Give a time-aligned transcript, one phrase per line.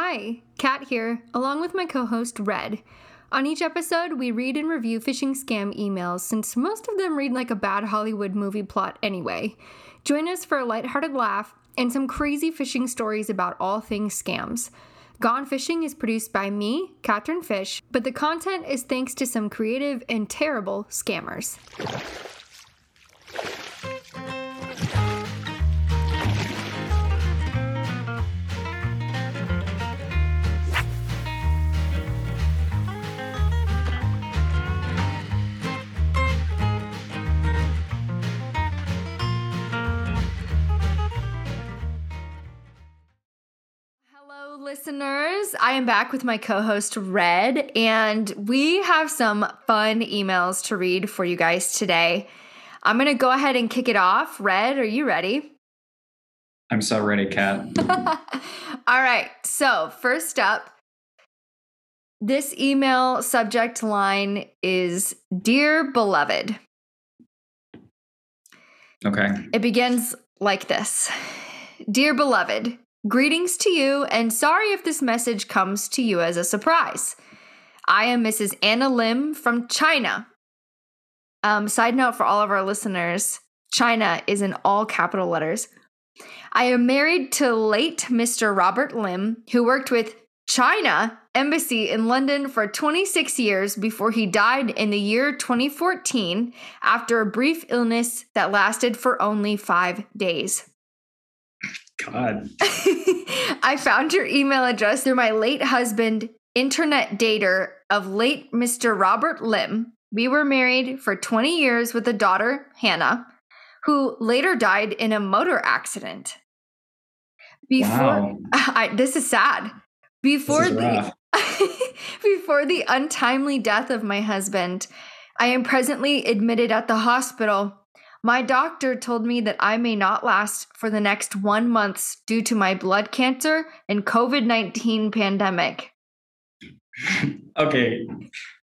[0.00, 2.84] Hi, Kat here, along with my co host Red.
[3.32, 7.32] On each episode, we read and review phishing scam emails since most of them read
[7.32, 9.56] like a bad Hollywood movie plot anyway.
[10.04, 14.70] Join us for a lighthearted laugh and some crazy phishing stories about all things scams.
[15.18, 19.50] Gone Fishing is produced by me, Katherine Fish, but the content is thanks to some
[19.50, 21.58] creative and terrible scammers.
[44.58, 45.54] Listeners.
[45.60, 50.76] I am back with my co host, Red, and we have some fun emails to
[50.76, 52.28] read for you guys today.
[52.82, 54.40] I'm going to go ahead and kick it off.
[54.40, 55.52] Red, are you ready?
[56.70, 57.66] I'm so ready, Kat.
[58.86, 59.30] All right.
[59.44, 60.70] So, first up,
[62.20, 66.58] this email subject line is Dear Beloved.
[69.06, 69.28] Okay.
[69.52, 71.10] It begins like this
[71.90, 72.76] Dear Beloved,
[73.06, 77.16] greetings to you, and sorry if this message comes to you as a surprise.
[77.86, 78.56] I am Mrs.
[78.62, 80.26] Anna Lim from China.
[81.42, 83.40] Um, side note for all of our listeners
[83.72, 85.68] China is in all capital letters.
[86.52, 88.56] I am married to late Mr.
[88.56, 90.16] Robert Lim, who worked with
[90.48, 96.52] China Embassy in London for 26 years before he died in the year 2014
[96.82, 100.68] after a brief illness that lasted for only five days.
[102.04, 102.50] God.
[102.60, 108.98] I found your email address through my late husband, internet dater of late Mr.
[108.98, 109.92] Robert Lim.
[110.12, 113.26] We were married for 20 years with a daughter, Hannah,
[113.84, 116.36] who later died in a motor accident.
[117.68, 118.38] Before Wow.
[118.52, 119.70] I, this is sad.
[120.22, 121.12] Before is the
[122.22, 124.86] before the untimely death of my husband,
[125.38, 127.74] I am presently admitted at the hospital.
[128.22, 132.42] My doctor told me that I may not last for the next one month due
[132.42, 135.92] to my blood cancer and COVID 19 pandemic.
[137.56, 138.06] okay.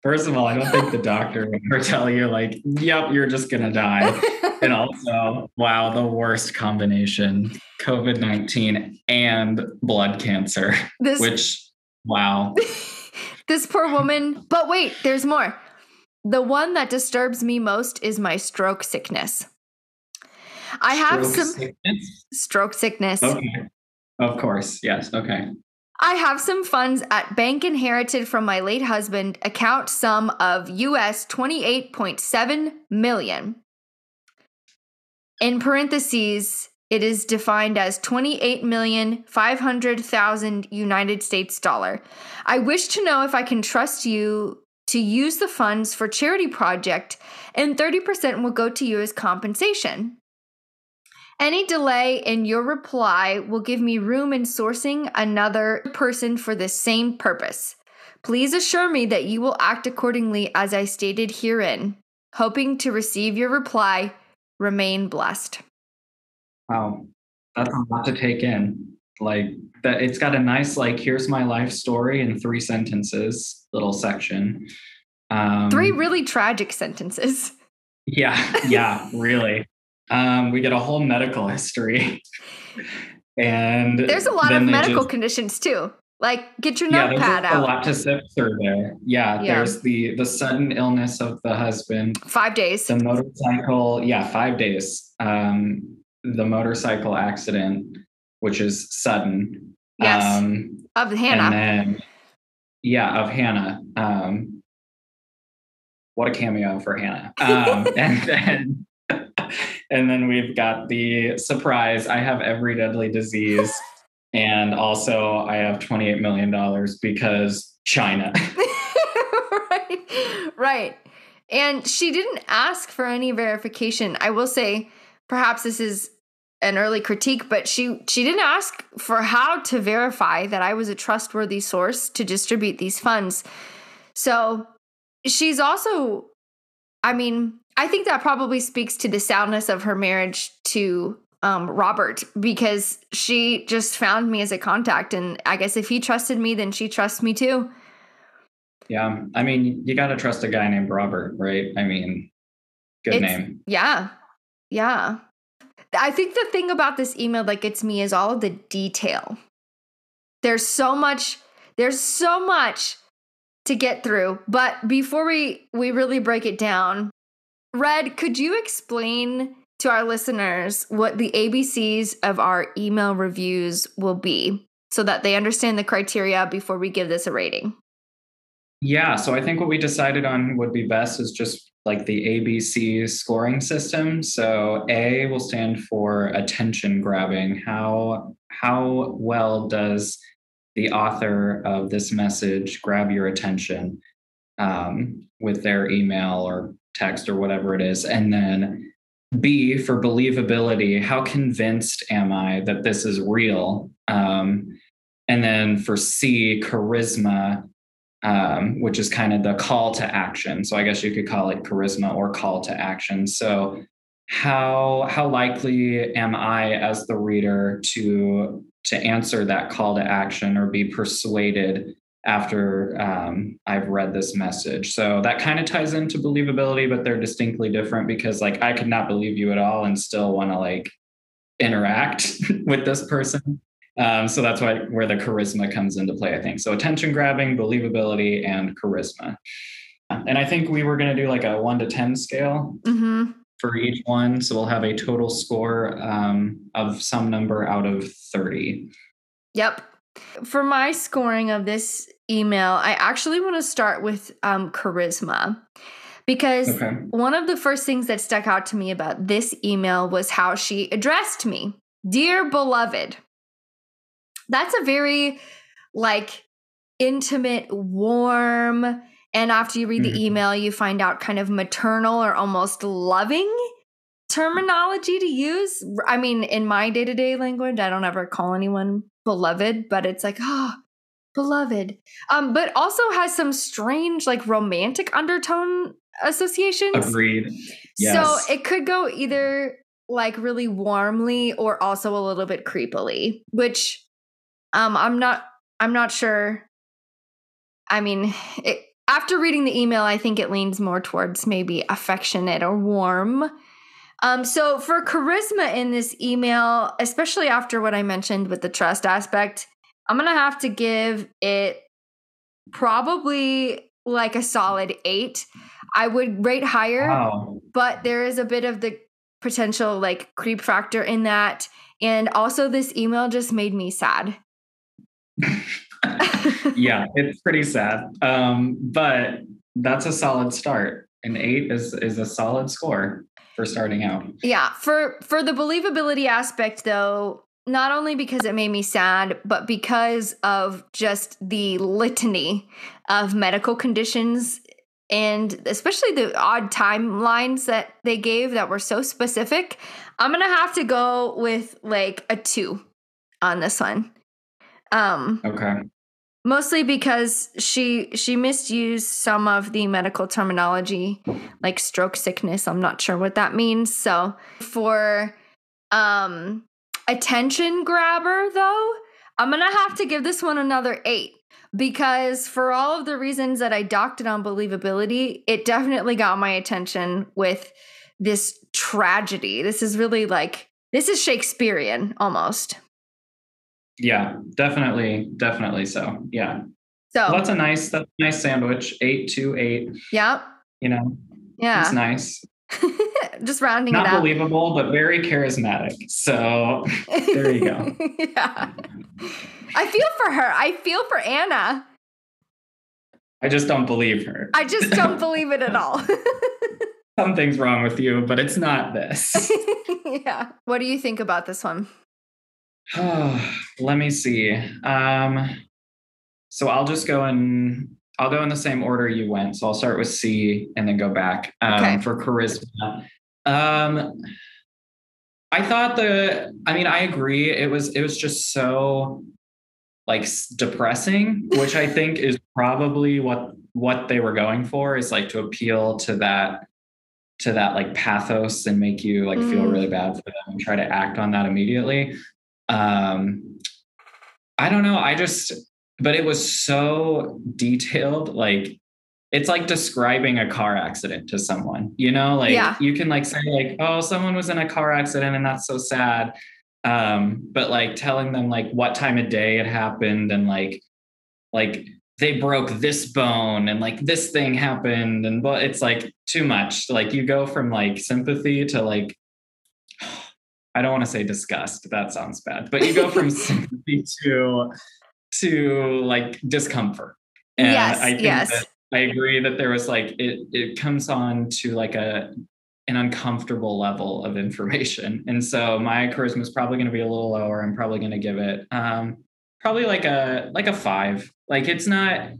[0.04, 3.28] First of all, I don't think the doctor would ever tell you, like, yep, you're
[3.28, 4.20] just going to die.
[4.62, 11.66] And also, wow, the worst combination COVID 19 and blood cancer, this, which,
[12.04, 12.56] wow.
[13.48, 14.46] this poor woman.
[14.50, 15.58] But wait, there's more.
[16.24, 19.46] The one that disturbs me most is my stroke sickness.
[20.81, 22.25] I have Stroke some sickness?
[22.34, 23.24] stroke sickness.
[23.24, 23.69] Okay.
[24.19, 24.81] Of course.
[24.84, 25.13] Yes.
[25.13, 25.50] Okay.
[26.02, 31.25] I have some funds at bank inherited from my late husband, account sum of US
[31.25, 33.56] 28.7 million.
[35.41, 42.02] In parentheses, it is defined as 28,500,000 United States dollar.
[42.46, 46.48] I wish to know if I can trust you to use the funds for charity
[46.48, 47.18] project
[47.56, 50.18] and 30% will go to you as compensation.
[51.40, 56.68] Any delay in your reply will give me room in sourcing another person for the
[56.68, 57.76] same purpose.
[58.24, 61.96] Please assure me that you will act accordingly as I stated herein.
[62.36, 64.14] Hoping to receive your reply,
[64.60, 65.62] remain blessed.
[66.68, 67.06] Wow.
[67.56, 68.99] That's a lot to take in.
[69.19, 69.47] Like,
[69.84, 74.68] that it's got a nice, like, here's my life story in three sentences little section.
[75.30, 77.52] Um, Three really tragic sentences.
[78.12, 78.35] Yeah,
[78.68, 79.68] yeah, really.
[80.09, 82.24] Um, we get a whole medical history.
[83.38, 85.94] and There's a lot of medical just- conditions too.
[86.19, 87.63] Like, get your yeah, there's notepad a, a out.
[87.63, 88.96] lot to sift through there.
[89.06, 89.56] Yeah, Yeah.
[89.56, 92.88] there's the the sudden illness of the husband, Five days.
[92.88, 95.12] the motorcycle, yeah, five days.
[95.19, 97.96] Um, the motorcycle accident,
[98.40, 99.76] which is sudden.
[99.98, 100.38] Yes.
[100.38, 101.44] Um, of Hannah.
[101.44, 102.04] and then
[102.84, 103.82] yeah, of Hannah.
[103.96, 104.64] Um,
[106.16, 107.34] what a cameo for Hannah.
[107.40, 108.86] Um, and then
[109.90, 112.08] and then we've got the surprise.
[112.08, 113.74] I have every deadly disease,
[114.34, 118.32] and also I have twenty eight million dollars because China.
[119.72, 120.00] right.
[120.58, 120.97] Right.
[121.52, 124.18] And she didn't ask for any verification.
[124.22, 124.90] I will say
[125.28, 126.12] perhaps this is
[126.61, 130.90] an early critique, but she she didn't ask for how to verify that I was
[130.90, 133.44] a trustworthy source to distribute these funds.
[134.14, 134.67] So
[135.26, 136.26] she's also
[137.03, 141.70] I mean, I think that probably speaks to the soundness of her marriage to um,
[141.70, 145.14] Robert because she just found me as a contact.
[145.14, 147.70] And I guess if he trusted me, then she trusts me too.
[148.90, 151.67] yeah, I mean, you got to trust a guy named Robert, right?
[151.78, 152.29] I mean,
[153.06, 153.61] good It's- name.
[153.66, 154.09] Yeah.
[154.70, 155.20] Yeah.
[155.97, 159.38] I think the thing about this email that gets me is all of the detail.
[160.44, 161.40] There's so much,
[161.78, 162.97] there's so much
[163.66, 164.40] to get through.
[164.47, 167.12] But before we we really break it down,
[167.74, 174.16] Red, could you explain to our listeners what the ABCs of our email reviews will
[174.16, 177.74] be so that they understand the criteria before we give this a rating?
[178.81, 182.26] Yeah, so I think what we decided on would be best is just like the
[182.26, 184.23] ABC scoring system.
[184.23, 187.59] So A will stand for attention grabbing.
[187.59, 190.17] How how well does
[190.76, 194.02] the author of this message grab your attention
[194.58, 198.05] um, with their email or text or whatever it is?
[198.05, 198.93] And then
[199.40, 201.02] B for believability.
[201.02, 203.91] How convinced am I that this is real?
[204.08, 204.79] Um,
[205.28, 207.70] and then for C, charisma
[208.24, 210.64] um, which is kind of the call to action.
[210.64, 213.26] So I guess you could call it charisma or call to action.
[213.28, 213.84] So
[214.28, 220.58] how how likely am I as the reader to to answer that call to action
[220.58, 221.96] or be persuaded
[222.26, 224.94] after um, I've read this message?
[224.94, 228.88] So that kind of ties into believability, but they're distinctly different because like I could
[228.88, 230.92] not believe you at all and still want to like
[231.60, 232.36] interact
[232.66, 233.62] with this person.
[233.99, 236.59] Um, so that's why where the charisma comes into play, I think.
[236.59, 239.35] So attention grabbing, believability, and charisma.
[240.09, 243.31] And I think we were going to do like a one to 10 scale mm-hmm.
[243.59, 244.41] for each one.
[244.41, 248.90] So we'll have a total score um, of some number out of 30.
[249.53, 249.81] Yep.
[250.43, 255.61] For my scoring of this email, I actually want to start with um, charisma
[256.25, 256.96] because okay.
[257.12, 260.55] one of the first things that stuck out to me about this email was how
[260.55, 261.75] she addressed me
[262.07, 263.17] Dear beloved,
[264.50, 265.39] that's a very
[265.93, 266.43] like
[267.00, 269.01] intimate, warm,
[269.34, 270.13] and after you read mm-hmm.
[270.13, 273.51] the email, you find out kind of maternal or almost loving
[274.29, 275.84] terminology to use.
[276.05, 280.05] I mean, in my day to day language, I don't ever call anyone beloved, but
[280.05, 280.74] it's like, oh,
[281.36, 281.98] beloved.
[282.29, 285.93] Um, but also has some strange, like romantic undertone
[286.24, 287.07] associations.
[287.07, 287.51] Agreed.
[287.98, 288.48] Yes.
[288.48, 294.03] So it could go either like really warmly or also a little bit creepily, which
[294.74, 295.46] um, I'm not.
[295.80, 296.68] I'm not sure.
[297.89, 302.62] I mean, it, after reading the email, I think it leans more towards maybe affectionate
[302.62, 303.50] or warm.
[304.22, 309.06] Um, so for charisma in this email, especially after what I mentioned with the trust
[309.06, 309.68] aspect,
[310.08, 311.82] I'm gonna have to give it
[312.72, 315.46] probably like a solid eight.
[315.96, 317.62] I would rate higher, wow.
[317.74, 319.00] but there is a bit of the
[319.42, 321.68] potential like creep factor in that.
[322.01, 324.38] And also, this email just made me sad.
[326.75, 328.06] yeah, it's pretty sad.
[328.22, 329.41] Um, but
[329.75, 331.10] that's a solid start.
[331.24, 333.25] An eight is is a solid score
[333.56, 334.25] for starting out.
[334.41, 334.72] Yeah.
[334.74, 340.34] For for the believability aspect though, not only because it made me sad, but because
[340.44, 342.70] of just the litany
[343.10, 344.62] of medical conditions
[345.10, 349.77] and especially the odd timelines that they gave that were so specific,
[350.20, 352.82] I'm gonna have to go with like a two
[353.42, 354.12] on this one.
[354.91, 355.82] Um, okay.
[356.46, 361.22] Mostly because she she misused some of the medical terminology,
[361.62, 362.68] like stroke sickness.
[362.68, 363.94] I'm not sure what that means.
[363.94, 365.36] So for
[365.91, 366.63] um,
[367.08, 368.94] attention grabber, though,
[369.38, 371.34] I'm gonna have to give this one another eight
[371.75, 376.40] because for all of the reasons that I docked it on believability, it definitely got
[376.40, 377.72] my attention with
[378.20, 379.62] this tragedy.
[379.62, 382.80] This is really like this is Shakespearean almost.
[384.00, 386.25] Yeah, definitely, definitely so.
[386.32, 386.62] Yeah.
[387.12, 388.96] So well, that's a nice, that's a nice sandwich.
[389.01, 389.89] Eight to eight.
[390.12, 390.41] Yeah.
[390.82, 391.18] You know.
[391.58, 391.82] Yeah.
[391.82, 392.44] It's nice.
[393.44, 394.20] Just rounding Not it up.
[394.22, 395.96] believable, but very charismatic.
[396.10, 396.86] So
[397.34, 397.96] there you go.
[398.20, 398.72] yeah.
[399.75, 400.51] I feel for her.
[400.53, 401.86] I feel for Anna.
[403.41, 404.50] I just don't believe her.
[404.53, 406.01] I just don't believe it at all.
[407.18, 409.50] Something's wrong with you, but it's not this.
[410.06, 410.50] yeah.
[410.65, 411.88] What do you think about this one?
[412.96, 414.53] Oh, let me see.
[414.84, 415.50] Um,
[416.50, 417.96] so I'll just go in.
[418.17, 419.55] I'll go in the same order you went.
[419.55, 422.01] So I'll start with C and then go back um, okay.
[422.01, 423.08] for charisma.
[423.46, 424.22] Um,
[425.51, 426.53] I thought the.
[426.65, 427.51] I mean, I agree.
[427.51, 427.89] It was.
[427.89, 429.24] It was just so
[430.08, 435.29] like depressing, which I think is probably what what they were going for is like
[435.29, 436.65] to appeal to that
[437.39, 439.50] to that like pathos and make you like mm.
[439.50, 442.17] feel really bad for them and try to act on that immediately
[442.70, 443.60] um
[444.58, 445.52] i don't know i just
[446.00, 448.80] but it was so detailed like
[449.32, 452.76] it's like describing a car accident to someone you know like yeah.
[452.80, 455.78] you can like say like oh someone was in a car accident and that's so
[455.78, 456.34] sad
[456.86, 460.82] Um, but like telling them like what time of day it happened and like
[461.52, 461.86] like
[462.20, 466.90] they broke this bone and like this thing happened and but it's like too much.
[466.90, 469.16] Like you go from like sympathy to like
[470.76, 471.90] I don't want to say disgust.
[471.90, 472.70] That sounds bad.
[472.72, 474.72] But you go from sympathy to
[475.40, 477.16] to like discomfort.
[477.58, 478.66] And yes, I think yes.
[478.94, 482.34] I agree that there was like it it comes on to like a
[482.88, 485.24] an uncomfortable level of information.
[485.28, 487.62] And so my charisma is probably going to be a little lower.
[487.62, 489.18] I'm probably going to give it um
[489.62, 491.34] probably like a like a 5.
[491.48, 492.32] Like it's not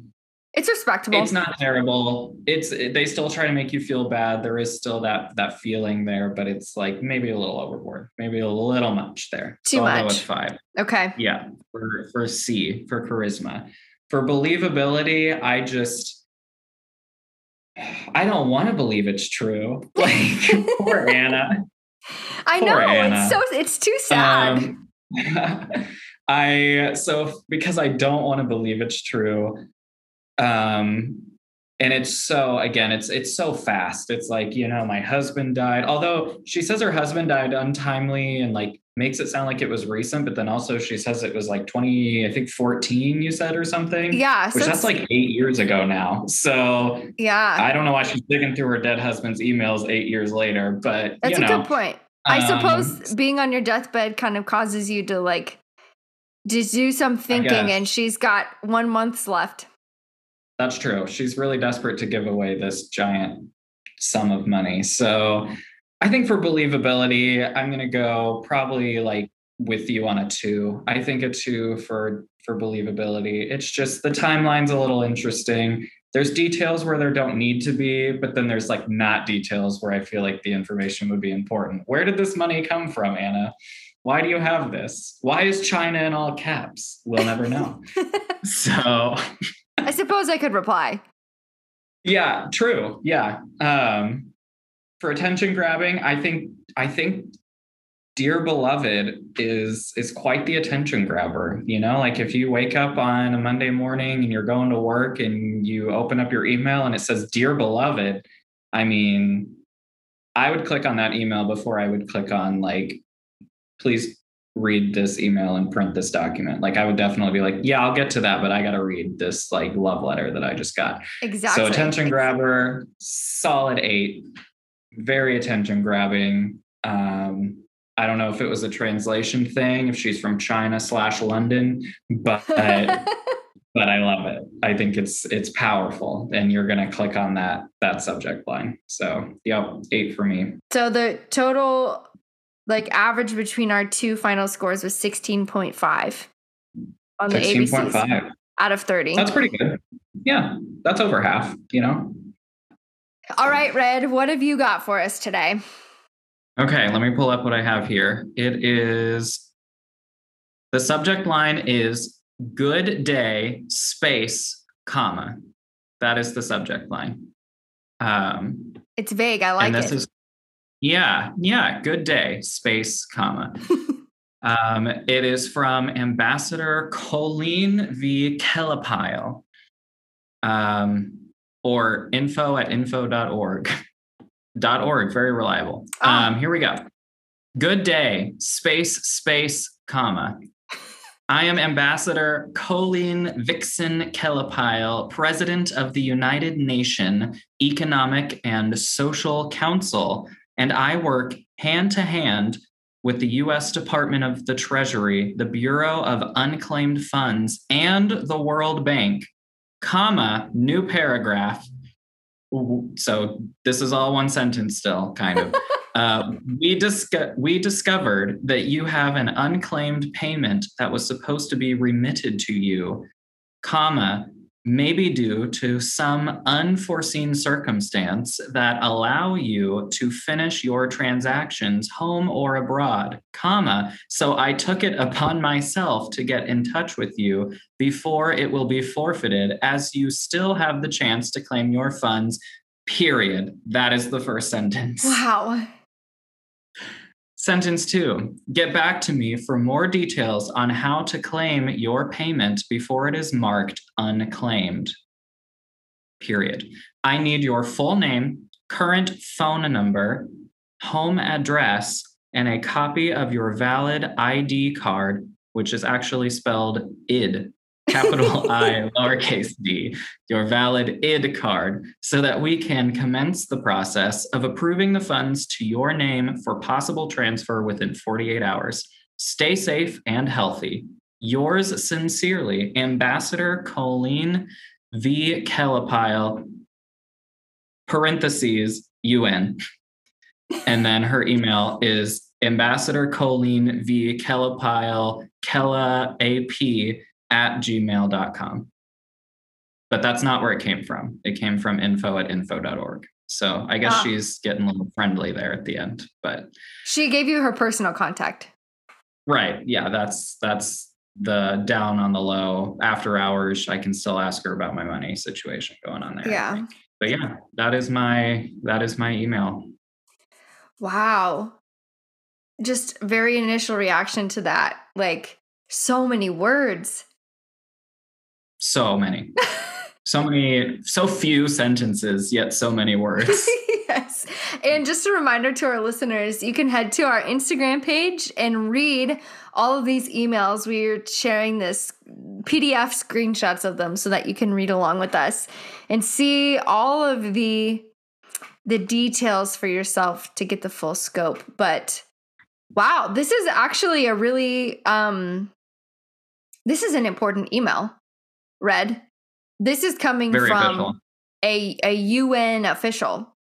[0.53, 1.21] it's respectable.
[1.21, 2.35] It's not terrible.
[2.47, 4.41] It's they still try to make you feel bad.
[4.41, 8.39] There is still that that feeling there, but it's like maybe a little overboard, maybe
[8.39, 9.59] a little much there.
[9.65, 9.93] Too so much.
[9.93, 10.57] I'll go with five.
[10.77, 11.13] Okay.
[11.17, 13.71] Yeah, for for C for charisma.
[14.09, 16.25] For believability, I just
[18.13, 19.83] I don't want to believe it's true.
[19.95, 21.65] Like poor Anna.
[22.47, 23.21] I poor know Anna.
[23.21, 24.57] it's so it's too sad.
[24.57, 24.89] Um,
[26.27, 29.67] I so because I don't want to believe it's true,
[30.39, 31.29] um
[31.79, 34.10] and it's so again it's it's so fast.
[34.10, 35.86] It's like you know my husband died.
[35.86, 39.86] Although she says her husband died untimely and like makes it sound like it was
[39.86, 43.55] recent but then also she says it was like 20 i think 14 you said
[43.55, 44.12] or something?
[44.12, 46.25] Yeah which that's like eight years ago now.
[46.27, 47.58] So yeah.
[47.60, 51.17] I don't know why she's digging through her dead husband's emails eight years later but
[51.22, 51.98] that's a know, good point.
[52.27, 55.60] I um, suppose being on your deathbed kind of causes you to like
[56.50, 59.67] to do some thinking and she's got one month's left
[60.59, 61.07] that's true.
[61.07, 63.47] She's really desperate to give away this giant
[63.97, 64.83] sum of money.
[64.83, 65.49] So
[66.01, 70.83] I think for believability, I'm going to go probably like with you on a two.
[70.85, 73.49] I think a two for for believability.
[73.49, 75.87] It's just the timeline's a little interesting.
[76.13, 79.91] There's details where there don't need to be, but then there's like not details where
[79.91, 81.83] I feel like the information would be important.
[81.85, 83.53] Where did this money come from, Anna?
[84.03, 85.17] Why do you have this?
[85.21, 87.01] Why is China in all caps?
[87.05, 87.83] We'll never know.
[88.43, 89.15] so
[89.77, 91.01] I suppose I could reply.
[92.03, 93.01] Yeah, true.
[93.03, 93.41] Yeah.
[93.59, 94.33] Um,
[94.99, 97.25] for attention grabbing, I think I think
[98.19, 101.63] Dear Beloved is is quite the attention grabber.
[101.65, 104.77] You know, like if you wake up on a Monday morning and you're going to
[104.77, 108.25] work and you open up your email and it says Dear Beloved,
[108.73, 109.55] I mean,
[110.35, 112.99] I would click on that email before I would click on like,
[113.79, 114.19] please
[114.53, 116.59] read this email and print this document.
[116.59, 118.83] Like I would definitely be like, yeah, I'll get to that, but I got to
[118.83, 121.03] read this like love letter that I just got.
[121.21, 121.63] Exactly.
[121.63, 124.25] So attention grabber, solid eight,
[124.91, 126.59] very attention grabbing.
[126.83, 127.63] Um,
[127.99, 131.83] I don't know if it was a translation thing, if she's from China slash London,
[132.09, 134.43] but but I love it.
[134.63, 138.77] I think it's it's powerful, and you're gonna click on that that subject line.
[138.87, 140.53] So yep, eight for me.
[140.71, 142.07] So the total
[142.67, 146.27] like average between our two final scores was 16.5
[147.19, 149.15] on the 16.5 out of 30.
[149.15, 149.77] That's pretty good.
[150.23, 152.13] Yeah, that's over half, you know.
[153.37, 155.59] All right, Red, what have you got for us today?
[156.59, 158.27] Okay, let me pull up what I have here.
[158.35, 159.49] It is
[160.73, 162.19] the subject line is
[162.53, 165.37] good day space comma.
[166.01, 167.27] That is the subject line.
[168.01, 169.41] Um, it's vague.
[169.41, 169.95] I like and this it.
[169.95, 170.07] Is,
[170.81, 171.81] yeah, yeah.
[171.81, 173.53] Good day, space, comma.
[174.41, 178.37] um, it is from Ambassador Colleen V.
[178.37, 179.43] Kelapile,
[180.43, 181.29] um,
[181.63, 183.69] or info at info.org.
[184.57, 185.85] Dot .org, very reliable.
[186.01, 186.09] Oh.
[186.09, 186.75] Um, here we go.
[187.57, 190.39] Good day, space, space, comma.
[191.27, 200.27] I am Ambassador Colleen Vixen Kelapile, President of the United Nation Economic and Social Council
[200.59, 202.57] and I work hand to hand
[203.01, 208.83] with the US Department of the Treasury, the Bureau of Unclaimed Funds, and the World
[208.83, 209.23] Bank,
[209.81, 211.65] comma, new paragraph.
[212.95, 215.55] So this is all one sentence still, kind of.
[215.95, 221.55] uh, we, disco- we discovered that you have an unclaimed payment that was supposed to
[221.55, 223.05] be remitted to you,
[223.61, 224.27] comma,
[224.65, 232.29] may be due to some unforeseen circumstance that allow you to finish your transactions home
[232.29, 237.51] or abroad comma so i took it upon myself to get in touch with you
[237.77, 242.39] before it will be forfeited as you still have the chance to claim your funds
[242.89, 243.59] period.
[243.67, 245.05] That is the first sentence.
[245.05, 245.67] Wow
[247.49, 252.61] Sentence two, get back to me for more details on how to claim your payment
[252.69, 254.91] before it is marked unclaimed.
[256.19, 256.69] Period.
[257.03, 260.27] I need your full name, current phone number,
[260.83, 262.03] home address,
[262.33, 267.51] and a copy of your valid ID card, which is actually spelled ID,
[267.89, 269.96] capital I, lowercase d,
[270.29, 275.46] your valid ID card, so that we can commence the process of approving the funds
[275.58, 278.88] to your name for possible transfer within 48 hours.
[279.17, 280.86] Stay safe and healthy.
[281.19, 284.48] Yours sincerely, Ambassador Colleen
[284.93, 285.43] V.
[285.43, 286.50] Kellapile,
[287.88, 289.58] parentheses, UN.
[290.65, 294.17] And then her email is Ambassador Colleen V.
[294.17, 297.00] Kellapile, Kella AP
[297.31, 298.67] at gmail.com.
[299.89, 301.19] But that's not where it came from.
[301.24, 303.05] It came from info at info.org.
[303.27, 304.03] So I guess Ah.
[304.03, 306.03] she's getting a little friendly there at the end.
[306.24, 306.45] But
[306.86, 308.50] She gave you her personal contact.
[309.27, 313.67] right, yeah, that's that's the down on the low after hours.
[313.67, 316.27] I can still ask her about my money situation going on there.
[316.29, 316.65] Yeah.
[317.00, 319.63] But yeah, that is my that is my email.
[320.79, 321.53] Wow.
[322.62, 324.79] Just very initial reaction to that.
[324.95, 327.05] Like so many words.
[328.59, 329.31] So many.
[330.05, 333.47] so many so few sentences yet so many words.
[333.87, 334.25] yes.
[334.63, 338.69] And just a reminder to our listeners, you can head to our Instagram page and
[338.69, 339.19] read
[339.53, 340.65] all of these emails.
[340.65, 341.93] We're sharing this
[342.43, 345.47] PDF screenshots of them so that you can read along with us
[345.89, 347.83] and see all of the
[348.65, 351.43] the details for yourself to get the full scope.
[351.55, 352.03] But
[352.75, 355.51] wow, this is actually a really um
[356.65, 357.93] this is an important email.
[358.61, 359.01] Red.
[359.59, 360.93] This is coming Very from official.
[361.43, 363.35] a a UN official.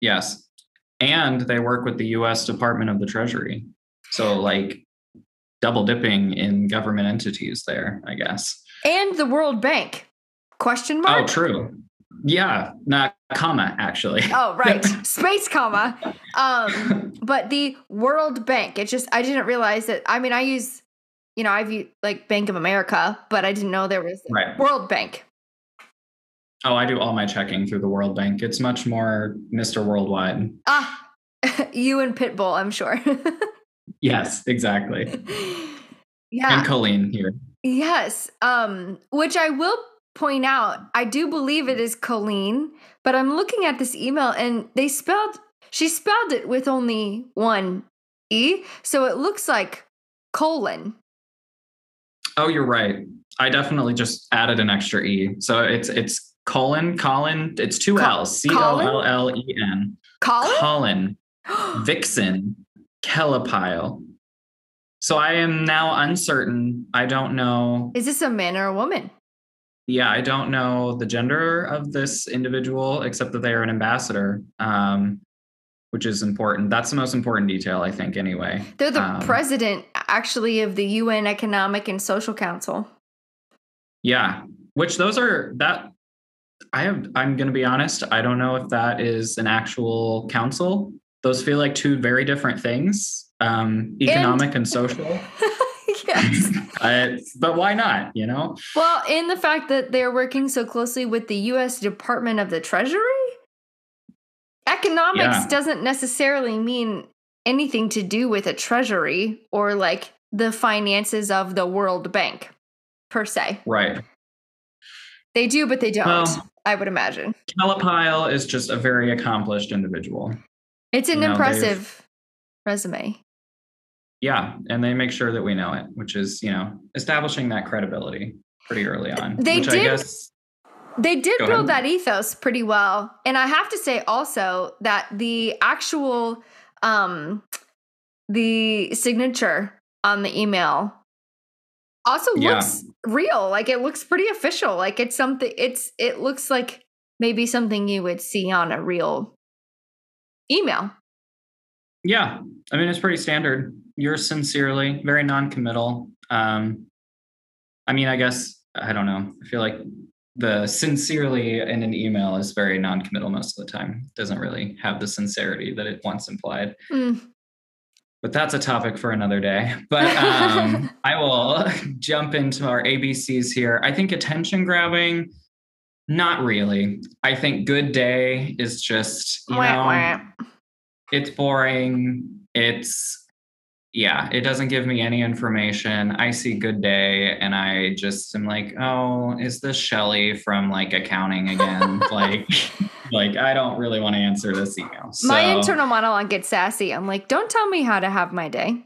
[0.00, 0.44] Yes.
[1.00, 3.64] And they work with the US Department of the Treasury.
[4.10, 4.78] So like
[5.60, 8.60] double dipping in government entities there, I guess.
[8.84, 10.06] and the World Bank.
[10.58, 11.22] Question mark.
[11.22, 11.76] Oh, true.
[12.24, 14.22] Yeah, not comma actually.
[14.32, 14.84] Oh, right.
[15.06, 15.96] Space comma.
[16.34, 18.78] Um, but the World Bank.
[18.78, 20.02] It just I didn't realize that.
[20.06, 20.82] I mean, I use,
[21.38, 24.58] you know, I've used like Bank of America, but I didn't know there was Right.
[24.58, 25.24] World Bank.
[26.64, 28.42] Oh, I do all my checking through the World Bank.
[28.42, 29.84] It's much more Mr.
[29.84, 30.50] Worldwide.
[30.66, 31.08] Ah,
[31.72, 33.00] you and Pitbull, I'm sure.
[34.00, 35.06] Yes, exactly.
[36.30, 36.58] yeah.
[36.58, 37.32] And Colleen here.
[37.64, 38.30] Yes.
[38.42, 39.76] Um, which I will
[40.14, 42.70] point out, I do believe it is Colleen,
[43.02, 45.38] but I'm looking at this email and they spelled
[45.70, 47.84] she spelled it with only one
[48.30, 48.62] E.
[48.82, 49.86] So it looks like
[50.32, 50.94] colon.
[52.38, 53.04] Oh, you're right.
[53.40, 55.36] I definitely just added an extra E.
[55.40, 57.54] So it's it's colon, Colin.
[57.58, 58.40] It's two Co- L's.
[58.40, 59.96] C O L L E N.
[60.20, 60.56] Colin?
[60.58, 61.16] Colin,
[61.84, 62.56] Vixen,
[63.02, 64.04] Kellapile.
[65.00, 66.86] So I am now uncertain.
[66.94, 67.92] I don't know.
[67.94, 69.10] is this a man or a woman?
[69.86, 74.42] Yeah, I don't know the gender of this individual, except that they are an ambassador,
[74.58, 75.20] um,
[75.90, 76.70] which is important.
[76.70, 78.62] That's the most important detail, I think, anyway.
[78.76, 82.88] They're the Um, president actually of the UN Economic and Social Council.
[84.02, 84.42] Yeah,
[84.74, 85.92] which those are that.
[86.72, 87.08] I have.
[87.14, 88.02] I'm going to be honest.
[88.10, 90.92] I don't know if that is an actual council.
[91.22, 95.04] Those feel like two very different things, um, economic and, social.
[96.06, 96.52] yes.
[96.80, 98.12] Uh, but why not?
[98.14, 98.56] You know.
[98.76, 102.60] Well, in the fact that they're working so closely with the US Department of the
[102.60, 103.00] Treasury,
[104.78, 105.48] economics Yeah.
[105.48, 107.06] doesn't necessarily mean
[107.46, 112.50] anything to do with a treasury or like the finances of the World Bank
[113.10, 113.60] per se.
[113.66, 114.02] Right.
[115.34, 117.34] They do, but they don't, Well- I would imagine.
[117.58, 120.34] Kellapile is just a very accomplished individual.
[120.92, 122.06] It's an you know, impressive
[122.66, 123.16] resume.
[124.20, 127.66] Yeah, and they make sure that we know it, which is you know establishing that
[127.66, 128.34] credibility
[128.66, 129.36] pretty early on.
[129.36, 130.30] They which did- I guess.
[130.98, 131.84] They did Go build ahead.
[131.84, 133.14] that ethos pretty well.
[133.24, 136.42] And I have to say also that the actual
[136.82, 137.42] um
[138.28, 139.72] the signature
[140.04, 140.92] on the email
[142.06, 142.54] also Yeah.
[142.54, 143.48] looks real.
[143.50, 144.76] Like it looks pretty official.
[144.76, 146.82] Like it's something it's it looks like
[147.20, 149.34] maybe something you would see on a real
[150.50, 150.90] email.
[152.04, 152.40] Yeah,
[152.72, 153.74] I mean it's pretty standard.
[153.96, 156.10] Yours sincerely, very non-committal.
[156.30, 156.86] Um,
[157.86, 159.34] I mean, I guess I don't know.
[159.42, 159.78] I feel like
[160.38, 164.08] the sincerely in an email is very non-committal most of the time.
[164.16, 166.76] Doesn't really have the sincerity that it once implied.
[166.92, 167.20] Mm,
[168.22, 169.74] But that's a topic for another day.
[169.90, 171.64] But um, I will
[171.98, 173.80] jump into our ABCs here.
[173.82, 175.30] I think attention grabbing,
[176.06, 177.02] not really.
[177.24, 179.60] I think good day is just, you know,
[181.12, 182.46] it's boring.
[182.54, 183.17] It's,
[183.98, 186.12] yeah, it doesn't give me any information.
[186.12, 190.92] I see good day and I just am like, oh, is this Shelly from like
[190.92, 191.98] accounting again?
[192.12, 192.48] like,
[193.10, 195.10] like I don't really want to answer this email.
[195.10, 195.26] So.
[195.26, 196.94] My internal monologue gets sassy.
[196.94, 198.84] I'm like, don't tell me how to have my day.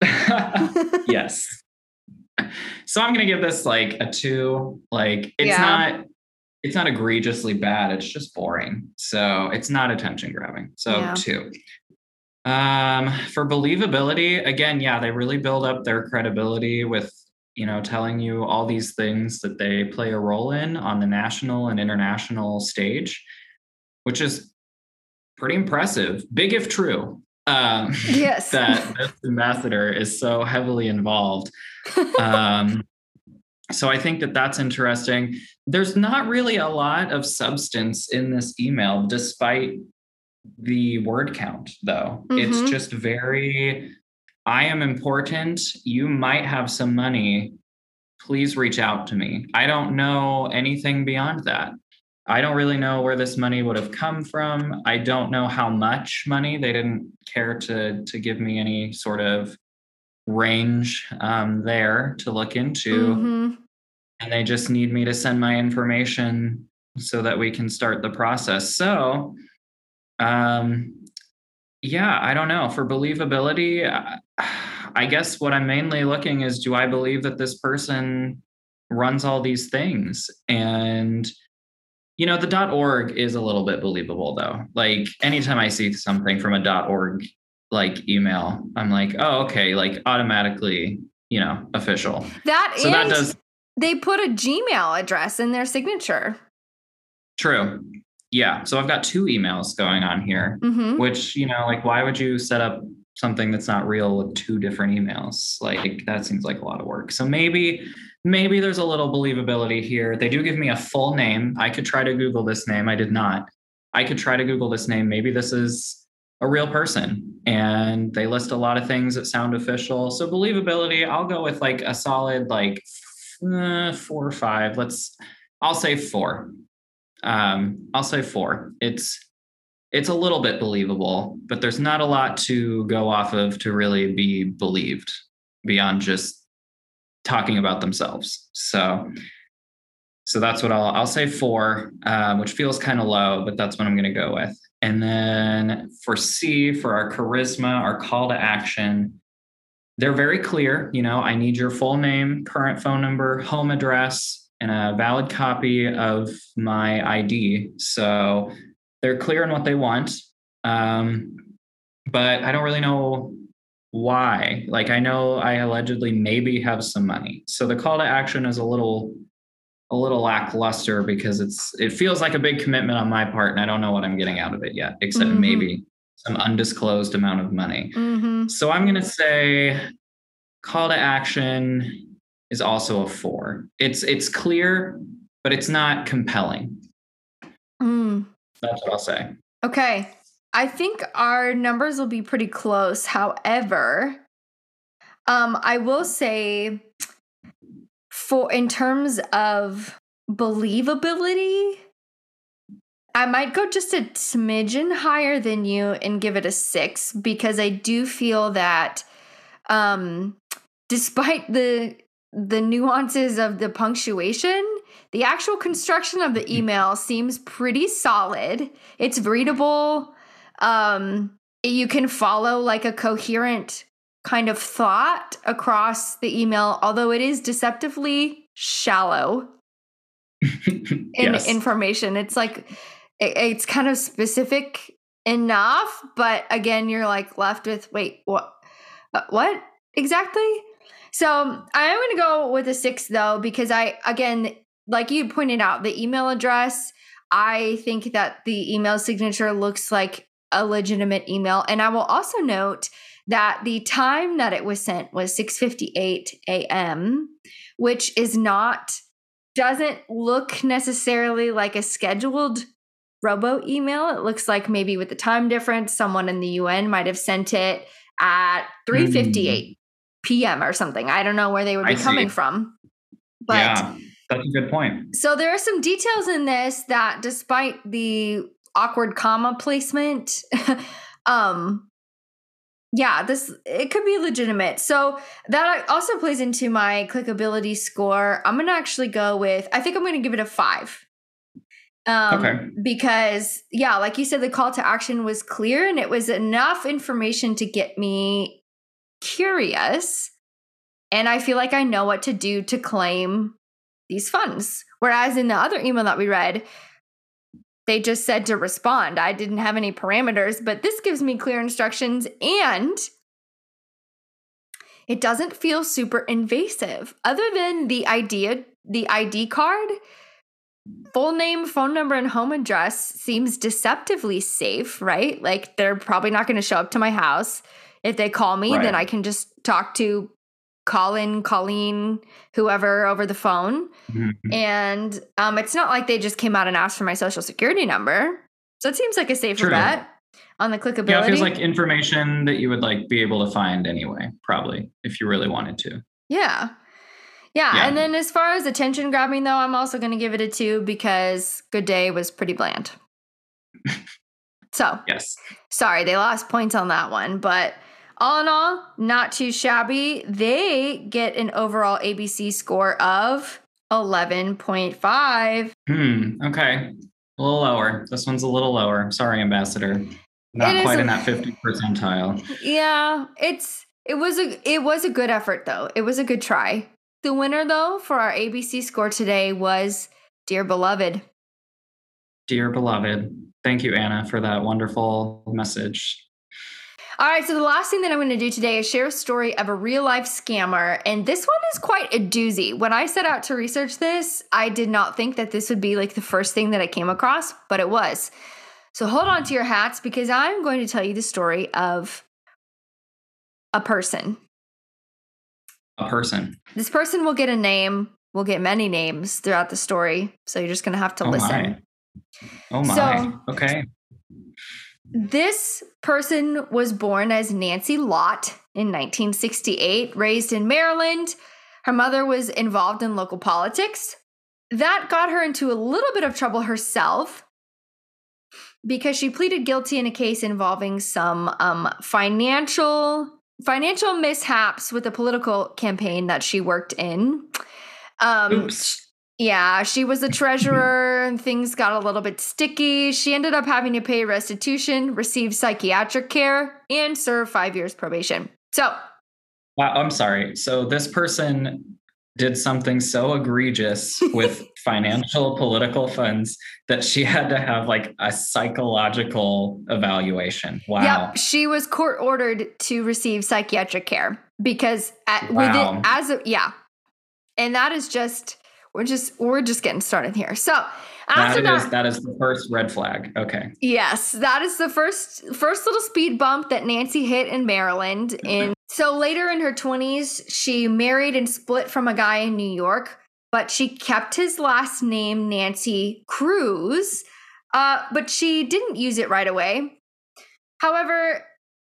[1.08, 1.46] yes.
[2.86, 4.80] So I'm gonna give this like a two.
[4.90, 5.60] Like it's Yeah.
[5.60, 6.04] not
[6.62, 8.88] it's not egregiously bad, it's just boring.
[8.96, 10.70] So it's not attention grabbing.
[10.76, 11.14] So Yeah.
[11.14, 11.50] two.
[12.44, 17.12] Um for believability, again, yeah, they really build up their credibility with
[17.54, 21.06] you know telling you all these things that they play a role in on the
[21.06, 23.24] national and international stage,
[24.04, 24.52] which is
[25.38, 26.24] pretty impressive.
[26.34, 27.22] Big if true.
[27.46, 28.50] Um Yes.
[28.52, 31.50] that this ambassador is so heavily involved.
[32.18, 32.84] Um,
[33.70, 35.34] so I think that that's interesting.
[35.66, 39.78] There's not really a lot of substance in this email, despite
[40.58, 42.24] the word count, though.
[42.28, 42.38] Mhm.
[42.40, 43.94] It's just very,
[44.46, 45.60] I am important.
[45.84, 47.54] You might have some money.
[48.20, 49.46] Please reach out to me.
[49.54, 51.72] I don't know anything beyond that.
[52.26, 54.80] I don't really know where this money would have come from.
[54.86, 56.56] I don't know how much money.
[56.56, 59.56] They didn't care to to give me any sort of
[60.28, 63.56] range um, there to look into, Mhm.
[64.20, 68.10] and they just need me to send my information so that we can start the
[68.10, 68.76] process.
[68.76, 69.34] So,
[70.18, 70.94] um,
[71.82, 73.90] yeah, I don't know for believability.
[73.90, 74.18] I-
[74.94, 78.42] I guess what I'm mainly looking is, do I believe that this person
[78.90, 81.26] runs all these things and
[82.18, 84.64] you know, the .org is a little bit believable though.
[84.74, 87.24] Like anytime I see something from a .org
[87.70, 92.26] like email, I'm like, oh, okay, like automatically, you know, official.
[92.44, 93.36] That So that does
[93.80, 96.36] they put a Gmail address in their signature.
[97.38, 97.82] true.
[98.32, 98.64] Yeah.
[98.64, 102.18] So I've got two emails going on here, hmm which, you know, like why would
[102.18, 102.82] you set up
[103.14, 105.60] something that's not real with two different emails?
[105.60, 107.12] Like that seems like a lot of work.
[107.12, 107.86] So maybe
[108.24, 110.16] maybe there's a little believability here.
[110.16, 111.56] They do give me a full name.
[111.58, 112.88] I could try to Google this name.
[112.88, 113.48] I did not.
[113.92, 115.08] I could try to Google this name.
[115.08, 116.06] Maybe this is
[116.40, 120.10] a real person and they list a lot of things that sound official.
[120.10, 122.82] So believability, I'll go with like a solid like
[123.46, 124.78] uh, four or five.
[124.78, 125.16] Let's,
[125.60, 126.50] I'll say four.
[127.22, 128.72] Um, I'll say four.
[128.80, 129.18] It's,
[129.92, 133.72] it's a little bit believable, but there's not a lot to go off of to
[133.72, 135.12] really be believed
[135.64, 136.44] beyond just
[137.24, 138.48] talking about themselves.
[138.52, 139.12] So,
[140.24, 143.78] so that's what I'll I'll say four, um, which feels kind of low, but that's
[143.78, 144.58] what I'm going to go with.
[144.80, 149.20] And then for C, for our charisma, our call to action,
[149.98, 150.90] they're very clear.
[150.92, 155.28] You know, I need your full name, current phone number, home address, and a valid
[155.28, 157.72] copy of my ID.
[157.78, 158.52] So
[159.02, 160.12] they're clear on what they want.
[160.62, 161.36] Um,
[162.06, 163.34] but I don't really know
[163.90, 164.64] why.
[164.68, 167.42] Like I know I allegedly maybe have some money.
[167.48, 169.12] So the call to action is a little
[169.90, 173.60] a little lackluster because it's it feels like a big commitment on my part and
[173.60, 175.38] I don't know what I'm getting out of it yet, except Mhm.
[175.38, 175.84] maybe
[176.16, 177.90] some undisclosed amount of money.
[177.94, 179.78] hmm So I'm going to say
[180.62, 182.11] call to action
[182.52, 183.66] is also a 4.
[183.80, 185.00] It's it's clear,
[185.42, 186.78] but it's not compelling.
[187.82, 188.26] Mm.
[188.60, 189.34] That's what I'll say.
[189.64, 190.08] Okay.
[190.52, 193.06] I think our numbers will be pretty close.
[193.06, 194.20] However,
[195.26, 196.82] um, I will say
[198.10, 199.98] for in terms of
[200.30, 201.78] believability,
[203.14, 207.58] I might go just a smidgen higher than you and give it a six because
[207.58, 209.04] I do feel that
[209.70, 210.36] um
[210.88, 211.96] despite the
[212.32, 214.64] the nuances of the punctuation,
[215.12, 218.70] the actual construction of the email seems pretty solid.
[218.98, 220.14] It's readable.
[220.60, 223.84] Um, you can follow like a coherent
[224.24, 229.48] kind of thought across the email, although it is deceptively shallow
[230.66, 231.48] in yes.
[231.48, 232.16] information.
[232.16, 232.58] It's like
[233.20, 234.92] it- it's kind of specific
[235.24, 238.52] enough, but again, you're like left with wait, what?
[239.14, 239.62] uh, What
[239.94, 240.48] exactly?
[241.12, 241.28] So
[241.74, 245.60] I am going to go with a six though, because I again, like you pointed
[245.60, 246.92] out, the email address.
[247.30, 252.38] I think that the email signature looks like a legitimate email, and I will also
[252.38, 252.90] note
[253.26, 257.28] that the time that it was sent was 6:58 a.m.,
[257.76, 258.98] which is not
[259.54, 262.64] doesn't look necessarily like a scheduled
[263.22, 264.08] robo email.
[264.08, 267.52] It looks like maybe with the time difference, someone in the UN might have sent
[267.52, 267.86] it
[268.18, 268.94] at hmm.
[268.94, 269.76] 3:58
[270.22, 270.62] p.m.
[270.62, 271.10] or something.
[271.10, 272.76] I don't know where they would be coming from.
[273.44, 273.96] But yeah,
[274.30, 275.16] that's a good point.
[275.16, 280.42] so there are some details in this that despite the awkward comma placement,
[281.26, 281.88] um
[282.94, 284.78] yeah, this it could be legitimate.
[284.78, 288.42] So that also plays into my clickability score.
[288.46, 289.66] I'm gonna actually go with.
[289.72, 291.04] I think I'm gonna give it a five.
[292.04, 292.66] Um, Okay.
[292.82, 296.84] Because yeah, like you said, the call to action was clear and it was enough
[296.84, 298.61] information to get me
[299.22, 300.30] curious,
[301.10, 303.54] and I feel like I know what to do to claim
[304.08, 304.84] these funds.
[304.98, 306.62] Whereas in the other email that we read,
[307.86, 309.18] they just said to respond.
[309.18, 312.98] I didn't have any parameters, but this gives me clear instructions and
[315.08, 317.14] it doesn't feel super invasive.
[317.24, 319.88] Other than the idea, the ID card,
[321.12, 325.42] full name, phone number, and home address seems deceptively safe, right?
[325.42, 327.62] Like they're probably not going to show up to my house.
[328.02, 328.82] If they call me, Right.
[328.82, 330.30] then I can just talk to
[330.86, 332.18] Colin, Colleen,
[332.56, 333.88] whoever over the phone.
[334.12, 334.32] Mhm.
[334.52, 337.86] And um, it's not like they just came out and asked for my social security
[337.86, 338.40] number.
[338.80, 339.70] So it seems like a safer True.
[339.70, 340.08] bet
[340.58, 341.10] on the clickability.
[341.10, 344.90] Yeah, it feels like information that you would like be able to find anyway, probably
[345.04, 346.02] if you really wanted to.
[346.28, 346.70] yeah.
[347.54, 347.76] yeah.
[347.76, 347.86] Yeah.
[347.86, 350.48] And then as far as attention grabbing, though, I'm also going to give it a
[350.48, 352.90] two because Good Day was pretty bland.
[354.72, 355.36] so Yes.
[355.70, 357.38] sorry, they lost points on that one.
[357.38, 357.74] But
[358.22, 360.24] all in all, not too shabby.
[360.28, 363.60] They get an overall ABC score of
[363.92, 365.72] 11.5.
[365.88, 366.42] Hmm.
[366.42, 366.94] Okay.
[367.38, 368.06] A little lower.
[368.10, 369.10] This one's a little lower.
[369.10, 370.06] Sorry, Ambassador.
[370.54, 372.46] Not quite in that 50 percentile.
[372.62, 375.88] Yeah, it's it was a it was a good effort though.
[375.96, 376.86] It was a good try.
[377.22, 380.08] The winner though for our ABC score today was
[380.46, 381.22] Dear Beloved.
[382.48, 386.22] Dear beloved, thank you, Anna, for that wonderful message.
[387.18, 389.10] All right, so the last thing that I'm going to do today is share a
[389.10, 392.76] story of a real life scammer, and this one is quite a doozy.
[392.76, 395.94] When I set out to research this, I did not think that this would be
[395.96, 398.30] like the first thing that I came across, but it was.
[398.94, 402.24] So hold on to your hats because I'm going to tell you the story of
[403.72, 404.36] a person.
[405.98, 406.58] A person.
[406.74, 410.34] This person will get a name, will get many names throughout the story.
[410.46, 411.62] So you're just going to have to Oh listen.
[411.62, 411.78] my.
[412.70, 412.94] Oh my.
[412.94, 413.84] So- okay.
[415.14, 421.34] This person was born as Nancy Lott in 1968, raised in Maryland.
[421.84, 424.16] Her mother was involved in local politics.
[424.70, 427.44] That got her into a little bit of trouble herself
[428.86, 433.30] because she pleaded guilty in a case involving some um, financial
[433.64, 437.44] financial mishaps with a political campaign that she worked in.
[438.20, 439.01] Um, Oops.
[439.42, 443.12] Yeah, she was the treasurer and things got a little bit sticky.
[443.12, 448.48] She ended up having to pay restitution, receive psychiatric care, and serve five years probation.
[448.72, 448.94] So,
[449.76, 450.54] Wow, I'm sorry.
[450.54, 451.96] So this person
[452.36, 456.56] did something so egregious with financial political funds
[456.88, 460.80] that she had to have like a psychological evaluation.
[460.88, 461.02] Wow.
[461.02, 465.98] yep, she was court ordered to receive psychiatric care because at, with Wow.
[465.98, 466.72] it as a, yeah,
[467.56, 468.56] and that is just
[468.94, 470.54] we're just we're just getting started here.
[470.54, 470.84] So
[471.28, 473.32] after That is that, that is the first red flag.
[473.36, 473.72] Okay.
[473.80, 478.38] Yes, that is the first first little speed bump that Nancy hit in Maryland.
[478.44, 482.70] In so later in her twenties, she married and split from a guy in New
[482.70, 483.18] York,
[483.50, 487.24] but she kept his last name, Nancy Cruz.
[487.72, 489.98] Uh, but she didn't use it right away.
[490.78, 491.42] However,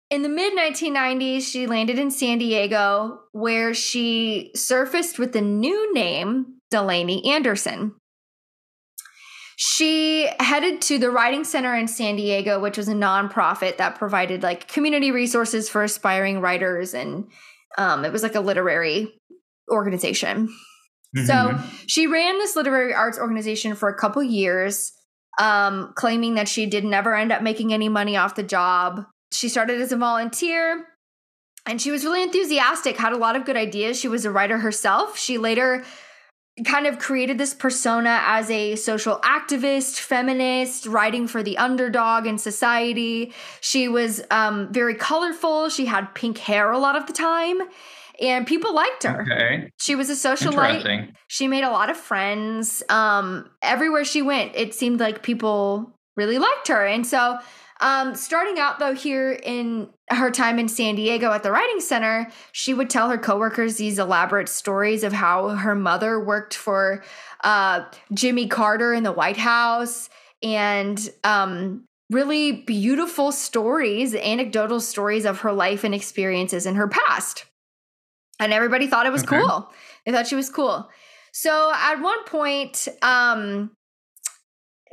[0.10, 5.94] in the mid 1990s, she landed in San Diego, where she surfaced with the new
[5.94, 7.96] name Delaney Anderson.
[9.58, 14.44] She headed to the Writing Center in San Diego, which was a nonprofit that provided
[14.44, 17.30] like community resources for aspiring writers, and
[17.78, 19.14] um, it was like a literary
[19.72, 20.50] organization.
[21.26, 21.64] So Mhm.
[21.88, 24.92] she ran this literary arts organization for a couple years,
[25.40, 29.06] um, claiming that she did never end up making any money off the job.
[29.32, 30.88] She started as a volunteer
[31.66, 33.98] and she was really enthusiastic, had a lot of good ideas.
[33.98, 35.18] She was a writer herself.
[35.18, 35.86] She later
[36.63, 42.38] kind of created this persona as a social activist, feminist, writing for the underdog in
[42.38, 43.34] society.
[43.60, 45.68] She was um, very colorful.
[45.70, 47.60] She had pink hair a lot of the time,
[48.22, 49.24] and people liked her.
[49.24, 49.70] okay.
[49.78, 51.13] She was a socialite.
[51.28, 52.82] She made a lot of friends.
[52.88, 56.86] Um, everywhere she went, it seemed like people really liked her.
[56.86, 57.38] And so,
[57.82, 62.32] um, starting out though, here in her time in San Diego at the Writing Center,
[62.52, 67.04] she would tell her coworkers these elaborate stories of how her mother worked for
[67.44, 70.10] uh, Jimmy Carter in the White House
[70.42, 77.46] and um, really beautiful stories, anecdotal stories of her life and experiences in her past.
[78.40, 79.38] And everybody thought it was Okay.
[79.40, 79.72] cool.
[80.06, 80.90] They thought she was cool.
[81.32, 83.72] So at one point, um,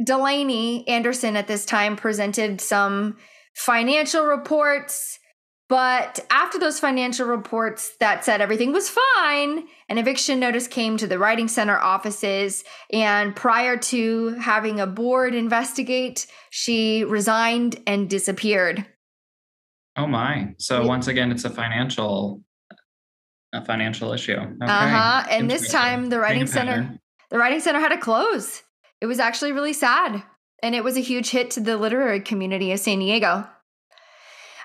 [0.03, 3.17] Delaney Anderson at this time presented some
[3.55, 5.19] financial reports,
[5.73, 11.07] But after those financial reports that said everything was fine, an eviction notice came to
[11.07, 12.63] the Writing Center offices.
[12.93, 18.85] And prior to having a board investigate, she resigned and disappeared.
[19.97, 20.55] Oh my!
[20.59, 22.43] So once again, it's a financial,
[23.55, 24.33] a financial issue.
[24.33, 24.57] Okay.
[24.61, 25.27] Uh huh.
[25.31, 26.99] And this time, the Writing Center,
[27.31, 28.63] the Writing Center had to close.
[29.03, 30.23] It was actually really sad,
[30.63, 33.49] and it was a huge hit to the literary community of San Diego.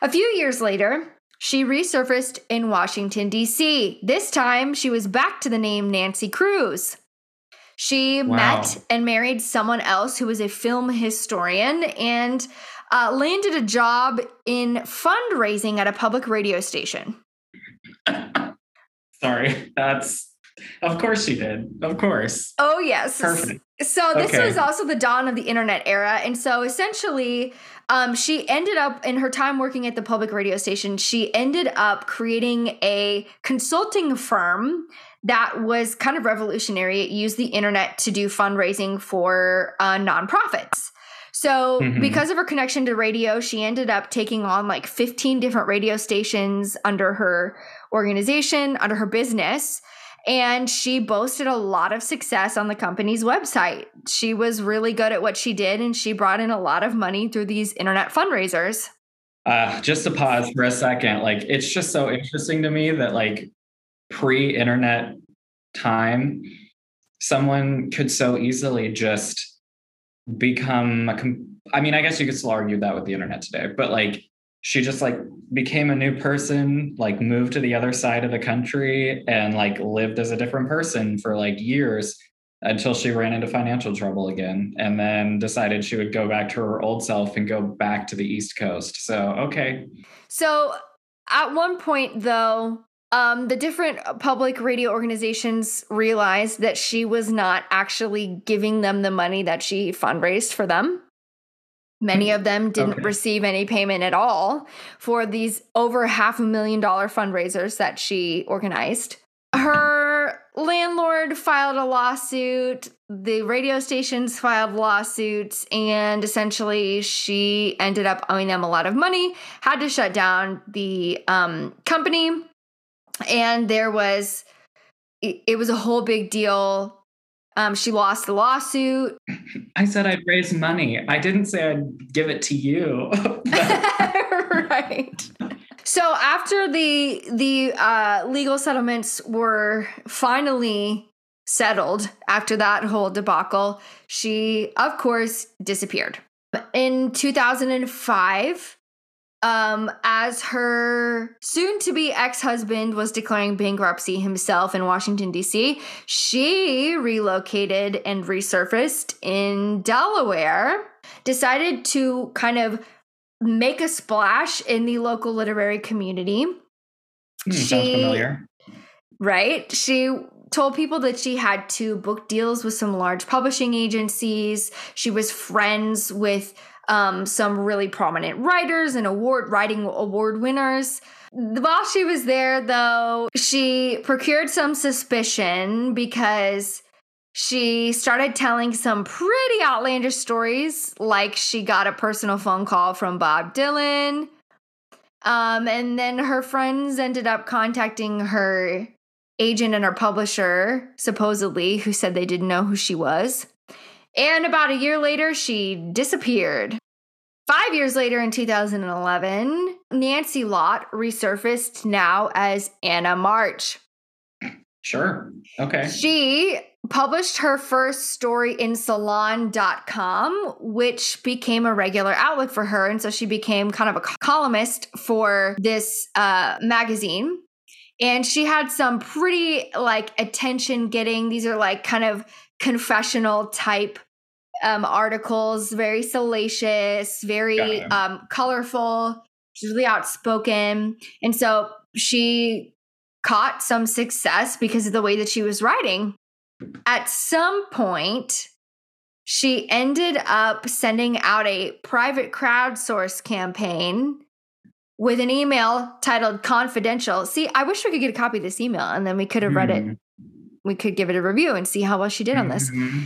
[0.04, 4.00] A few years later, she resurfaced in Washington, D.C.
[4.04, 6.98] This time, she was back to the name Nancy Cruz.
[7.78, 8.36] She wow.
[8.36, 12.48] met and married someone else who was a film historian and
[12.92, 17.16] uh, landed a job in fundraising at a public radio station.
[19.20, 20.32] Sorry, that's
[20.82, 21.70] of course she did.
[21.82, 22.54] Of course.
[22.60, 23.20] Oh yes.
[23.20, 23.62] Perfect.
[23.82, 24.46] So this okay.
[24.46, 27.54] was also the dawn of the internet era, and so essentially,
[27.90, 30.98] um, she ended up in her time working at the public radio station.
[30.98, 34.88] She ended up creating a consulting firm
[35.24, 37.02] that was kind of revolutionary.
[37.02, 40.92] It used the internet to do fundraising for uh, nonprofits.
[41.32, 42.02] So, mm-hmm.
[42.02, 45.96] because of her connection to radio, she ended up taking on like 15 different radio
[45.96, 47.56] stations under her
[47.94, 49.82] organization, under her business
[50.28, 53.86] and she boasted a lot of success on the company's website.
[54.08, 56.94] She was really good at what she did, and she brought in a lot of
[56.94, 58.90] money through these internet fundraisers.
[59.46, 63.14] Uh, just to pause for a second, like it's just so interesting to me that
[63.14, 63.50] like
[64.10, 65.16] pre-internet
[65.74, 66.44] time,
[67.22, 69.58] someone could so easily just
[70.38, 71.18] become a.
[71.18, 73.92] Com- I mean, I guess you could still argue that with the internet today, but
[73.92, 74.22] like
[74.62, 75.18] she just like
[75.54, 79.80] became a new person like moved to the other side of the country and like
[79.80, 82.18] lived as a different person for like years
[82.64, 86.60] until she ran into financial trouble again and then decided she would go back to
[86.60, 89.06] her old self and go back to the east coast.
[89.06, 89.86] So okay.
[90.28, 90.74] So
[91.30, 97.64] at one point though um, the different public radio organizations realized that she was not
[97.72, 101.02] actually giving them the money that she fundraised for them
[102.00, 103.02] Many of them didn't okay.
[103.02, 104.68] receive any payment at all
[105.00, 109.18] for these over half a million dollar fundraisers that she organized.
[109.56, 118.26] Her landlord filed a lawsuit, the radio stations filed lawsuits, and essentially she ended up
[118.30, 122.30] owing them a lot of money, had to shut down the um, company,
[123.28, 124.46] and there was
[125.22, 126.97] it, it was a whole big deal
[127.58, 129.18] um, she lost the lawsuit.
[129.76, 131.04] I said I'd raise money.
[131.08, 133.12] I didn't say I'd give it to you.
[134.70, 135.30] right.
[135.84, 141.10] So after the the uh, legal settlements were finally
[141.48, 146.20] settled after that whole debacle, she of course disappeared.
[146.74, 148.77] In 2005,
[149.44, 155.80] um, as her soon to be ex husband was declaring bankruptcy himself in Washington, D.C.,
[156.06, 160.88] she relocated and resurfaced in Delaware,
[161.24, 162.84] decided to kind of
[163.40, 166.46] make a splash in the local literary community.
[167.46, 168.48] Hmm, she, sounds familiar.
[169.20, 169.72] Right?
[169.72, 170.10] She
[170.50, 174.72] told people that she had two book deals with some large publishing agencies.
[174.96, 176.54] She was friends with
[176.88, 181.02] um, some really prominent writers and award writing award winners.
[181.32, 186.84] While she was there, though, she procured some suspicion because
[187.34, 193.18] she started telling some pretty outlandish stories, like she got a personal phone call from
[193.18, 194.30] Bob Dylan.
[195.24, 198.88] Um, and then her friends ended up contacting her
[199.40, 203.46] agent and her publisher, supposedly, who said they didn't know who she was.
[204.18, 206.78] And about a year later, she disappeared.
[207.48, 213.80] Five years later, in 2011, Nancy Lott resurfaced now as Anna March.
[214.82, 215.32] Sure.
[215.60, 215.88] Okay.
[215.88, 222.88] She published her first story in salon.com, which became a regular outlet for her.
[222.88, 227.40] And so she became kind of a columnist for this uh, magazine.
[228.00, 232.26] And she had some pretty like attention getting, these are like kind of
[232.60, 234.00] confessional type
[234.64, 239.24] um, articles, very salacious, very um, colorful.
[239.54, 240.98] She's really outspoken.
[241.22, 242.76] And so she
[243.24, 246.16] caught some success because of the way that she was writing.
[246.86, 248.48] At some point,
[249.26, 254.20] she ended up sending out a private crowdsource campaign
[254.98, 257.26] with an email titled confidential.
[257.26, 259.44] See, I wish we could get a copy of this email and then we could
[259.44, 259.98] have read it.
[260.64, 262.72] We could give it a review and see how well she did on this.
[262.72, 263.04] Mm-hmm.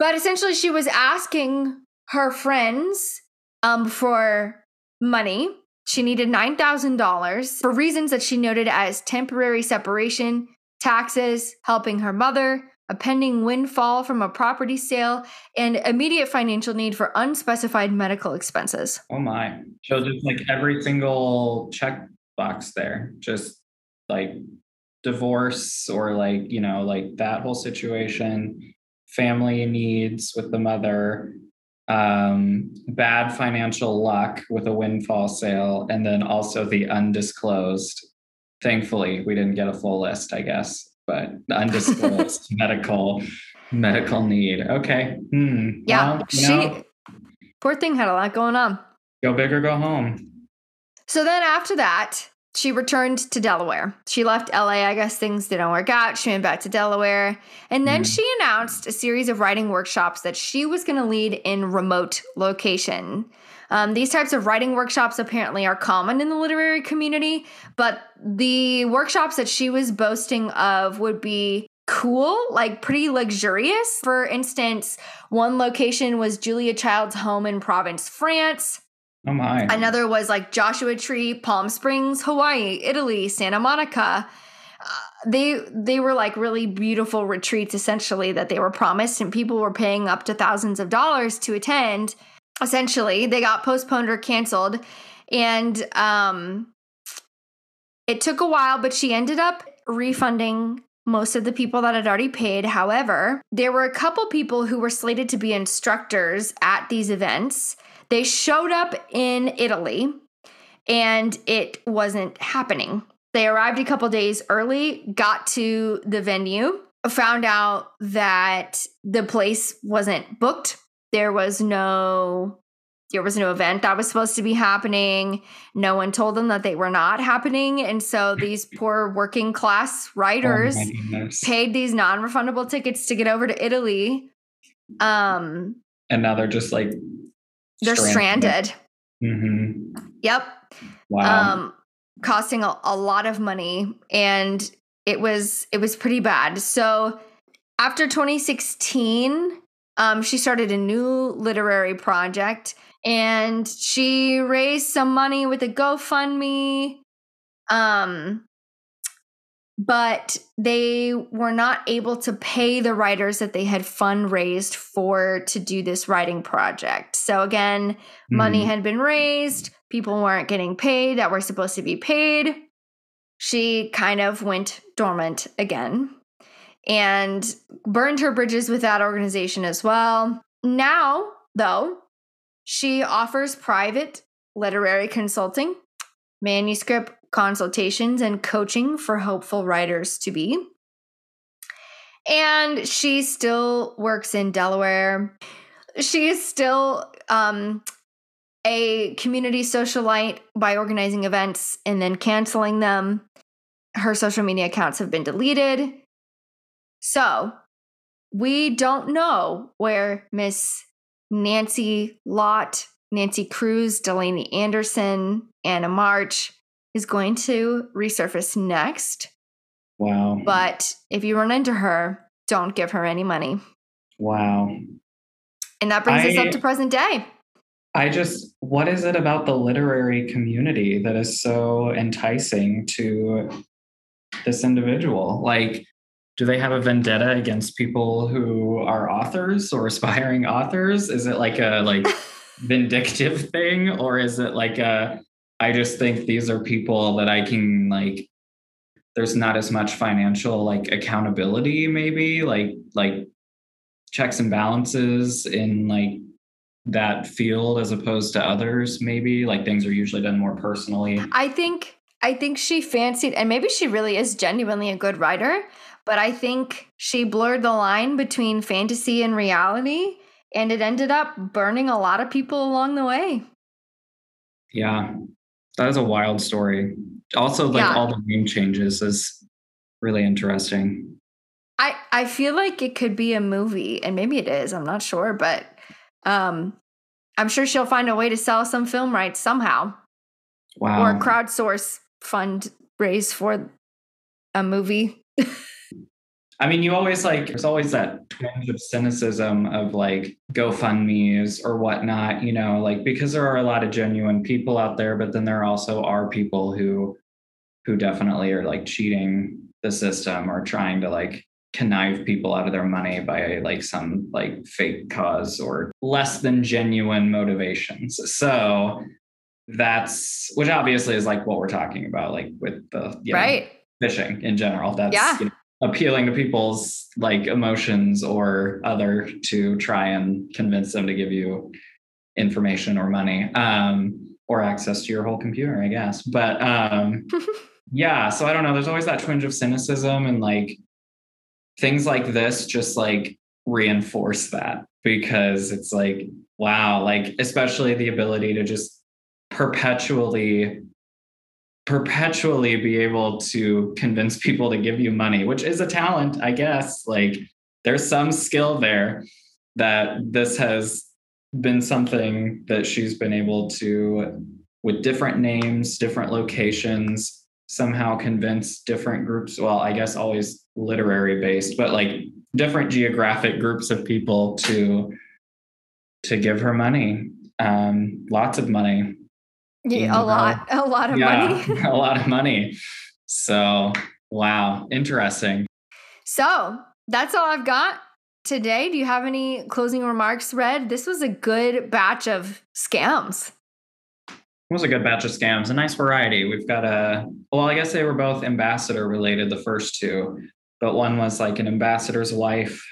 [0.00, 1.76] But essentially, she was asking
[2.08, 3.20] her friends
[3.62, 4.64] um, for
[5.00, 5.50] money
[5.86, 10.48] She needed $9,000 for reasons that she noted as temporary separation,
[10.80, 15.24] taxes, helping her mother, a pending windfall from a property sale,
[15.56, 19.00] and immediate financial need for unspecified medical expenses.
[19.10, 19.60] Oh my.
[19.84, 23.60] So just like every single check box there, just
[24.08, 24.30] like
[25.02, 28.74] divorce or like, you know, like that whole situation,
[29.16, 31.34] family needs with the mother,
[31.88, 38.06] um, bad financial luck with a windfall sale, and then also the undisclosed.
[38.62, 43.22] Thankfully, we didn't get a full list, I guess, but undisclosed medical
[43.72, 44.60] medical need.
[44.66, 45.18] Okay.
[45.32, 45.80] Hmm.
[45.86, 46.82] Yeah, Well, she know,
[47.60, 48.78] poor thing had a lot going on.
[49.22, 50.26] go big or go home.
[51.08, 53.94] So then after that, she returned to Delaware.
[54.06, 54.84] She left LA.
[54.84, 56.18] I guess things didn't work out.
[56.18, 57.38] She went back to Delaware.
[57.70, 58.14] And then Mhm.
[58.14, 62.22] she announced a series of writing workshops that she was going to lead in remote
[62.36, 63.26] location.
[63.70, 67.46] Um, these types of writing workshops apparently are common in the literary community,
[67.76, 74.00] but the workshops that she was boasting of would be cool, like pretty luxurious.
[74.02, 74.98] For instance,
[75.28, 78.80] one location was Julia Child's home in Provence, France.
[79.26, 79.62] Oh my.
[79.70, 84.26] Another was like Joshua Tree, Palm Springs, Hawaii, Italy, Santa Monica.
[84.80, 84.86] Uh,
[85.26, 89.72] they they were like really beautiful retreats essentially that they were promised and people were
[89.72, 92.14] paying up to thousands of dollars to attend.
[92.62, 94.82] Essentially, they got postponed or canceled
[95.30, 96.72] and um
[98.06, 102.06] it took a while but she ended up refunding most of the people that had
[102.06, 102.64] already paid.
[102.64, 107.76] However, there were a couple people who were slated to be instructors at these events.
[108.10, 110.12] They showed up in Italy
[110.88, 113.02] and it wasn't happening.
[113.32, 119.76] They arrived a couple days early, got to the venue, found out that the place
[119.82, 120.76] wasn't booked.
[121.12, 122.58] There was no
[123.12, 125.42] there was no event that was supposed to be happening.
[125.74, 127.80] No one told them that they were not happening.
[127.82, 133.46] And so these poor working class writers Oh paid these non-refundable tickets to get over
[133.46, 134.30] to Italy.
[135.00, 135.76] Um
[136.08, 136.92] and now they're just like
[137.82, 138.72] they're stranded.
[139.22, 140.46] hmm Yep.
[141.08, 141.52] Wow.
[141.52, 141.72] um
[142.22, 144.70] costing a, a lot of money and
[145.06, 147.18] it was it was pretty bad so
[147.78, 149.58] after 2016
[149.96, 152.74] um she started a new literary project
[153.04, 156.98] and she raised some money with a gofundme
[157.70, 158.44] um
[159.86, 165.58] but they were not able to pay the writers that they had fundraised for to
[165.58, 167.16] do this writing project.
[167.16, 167.96] So again
[168.30, 168.66] money Mhm.
[168.66, 172.54] had been raised people weren't getting paid that were supposed to be paid.
[173.38, 176.10] She kind of went dormant again
[176.86, 177.56] and
[177.86, 180.42] burned her bridges with that organization as well.
[180.62, 181.96] Now though
[182.64, 184.22] she offers private
[184.54, 185.74] literary consulting
[186.42, 190.58] manuscript consultations and coaching for hopeful writers to be
[192.28, 195.36] and she still works in delaware
[195.98, 197.82] she is still um,
[198.66, 203.22] a community socialite by organizing events and then canceling them.
[203.94, 205.92] Her social media accounts have been deleted.
[207.00, 207.52] So
[208.32, 210.84] we don't know where Miss
[211.30, 216.52] Nancy Lott, Nancy Cruz, Delaney Anderson, Anna March
[216.94, 219.28] is going to resurface next.
[219.98, 220.40] wow.
[220.44, 223.60] But if you run into her, don't give her any money.
[224.18, 224.76] wow.
[225.82, 227.26] And that brings us up to present day.
[227.94, 233.48] I just, what is it about the literary community that is so enticing to
[234.44, 235.42] this individual?
[235.42, 235.86] Like,
[236.36, 241.08] do they have a vendetta against people who are authors or aspiring authors?
[241.08, 242.06] Is it like a like
[242.58, 245.20] vindictive thing, or is it like a
[245.60, 248.28] I just think these are people that I can like
[249.14, 253.28] there's not as much financial like accountability maybe like like
[254.10, 256.20] checks and balances in like
[256.86, 261.48] that field as opposed to others maybe like things are usually done more personally I
[261.48, 265.62] think I think she fancied and maybe she really is genuinely a good writer,
[266.04, 270.16] but I think she blurred the line between fantasy and reality
[270.54, 273.42] and it ended up burning a lot of people along the way.
[274.72, 275.14] yeah
[275.80, 276.94] that is a wild story
[277.36, 277.94] also like Yeah.
[277.94, 279.42] all the name changes is
[280.02, 281.16] really interesting
[281.78, 285.00] I I feel like it could be a movie and maybe it is, I'm not
[285.02, 285.64] sure, but
[286.26, 286.74] um
[287.38, 289.94] I'm sure she'll find a way to sell some film rights somehow
[290.76, 293.70] wow or crowdsource fund raise for
[294.54, 295.24] a movie.
[296.60, 301.78] I mean, you always like, there's always that twinge of cynicism of like GoFundMe's or
[301.78, 305.32] whatnot, you know, like because there are a lot of genuine people out there, but
[305.32, 307.16] then there also are people who,
[307.86, 312.72] who definitely are like cheating the system or trying to like connive people out of
[312.72, 318.20] their money by like some like fake cause or less than genuine motivations.
[318.34, 319.02] So
[319.68, 324.42] that's which obviously is like what we're talking about, like with the right know, phishing
[324.42, 324.94] in general.
[324.94, 325.38] That's yeah.
[325.38, 325.52] You know,
[325.82, 331.72] appealing to people's like emotions or other to try and convince them to give you
[332.36, 336.22] information or money um, or access to your whole computer, I guess.
[336.22, 337.26] But um,
[337.92, 338.72] yeah, so I don't know.
[338.72, 340.78] There's always that twinge of cynicism and like
[341.78, 346.28] things like this just like reinforce that because it's like,
[346.58, 349.00] wow, like especially the ability to just
[349.50, 350.82] perpetually
[351.90, 356.52] perpetually be able to convince people to give you money, which is a talent, I
[356.52, 357.04] guess.
[357.08, 357.36] Like
[357.82, 359.24] there's some skill there
[359.74, 361.06] that this has
[361.60, 364.40] been something that she's been able to,
[364.84, 369.58] with different names, different locations, somehow convince different groups.
[369.58, 372.12] Well, I guess always literary based, but like
[372.54, 375.12] different geographic groups of people to
[376.22, 379.16] to give her money, um, lots of money,
[379.84, 381.80] yeah, a lot, a lot of yeah, money.
[381.84, 382.76] a lot of money.
[383.26, 383.92] So,
[384.30, 385.66] wow, interesting.
[386.24, 386.78] So,
[387.08, 388.00] that's all I've got
[388.44, 388.90] today.
[388.90, 390.88] Do you have any closing remarks, Red?
[390.88, 393.52] This was a good batch of scams.
[394.28, 396.44] It was a good batch of scams, a nice variety.
[396.44, 400.40] We've got a, well, I guess they were both ambassador related, the first two,
[400.80, 402.86] but one was like an ambassador's wife.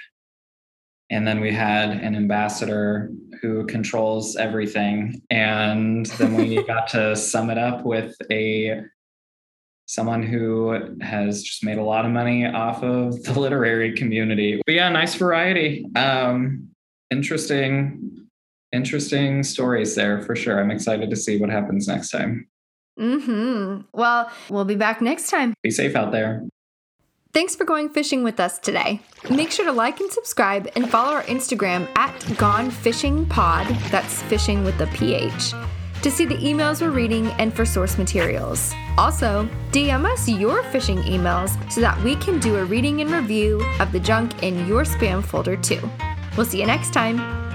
[1.11, 5.23] And then we had an ambassador who controls everything.
[5.31, 8.83] And then we got to sum it up with a
[9.87, 14.61] someone who has just made a lot of money off of the literary community.
[14.67, 15.87] But yeah, nice variety.
[15.97, 16.69] Um,
[17.11, 18.29] interesting,
[18.71, 20.61] interesting stories there for sure.
[20.61, 22.49] I'm excited to see what happens next time.
[23.01, 23.83] Mm-hmm.
[23.95, 25.55] Well, we'll be back next time.
[25.63, 26.47] Be safe out there.
[27.33, 29.01] Thanks for going fishing with us today.
[29.31, 34.23] Make sure to like and subscribe and follow our Instagram at Gone Phishing Pod, that's
[34.23, 35.53] fishing with a PH,
[36.03, 38.73] to see the emails we're reading and for source materials.
[38.97, 43.63] Also, DM us your phishing emails so that we can do a reading and review
[43.79, 45.89] of the junk in your spam folder too.
[46.37, 47.48] We'll see you next time.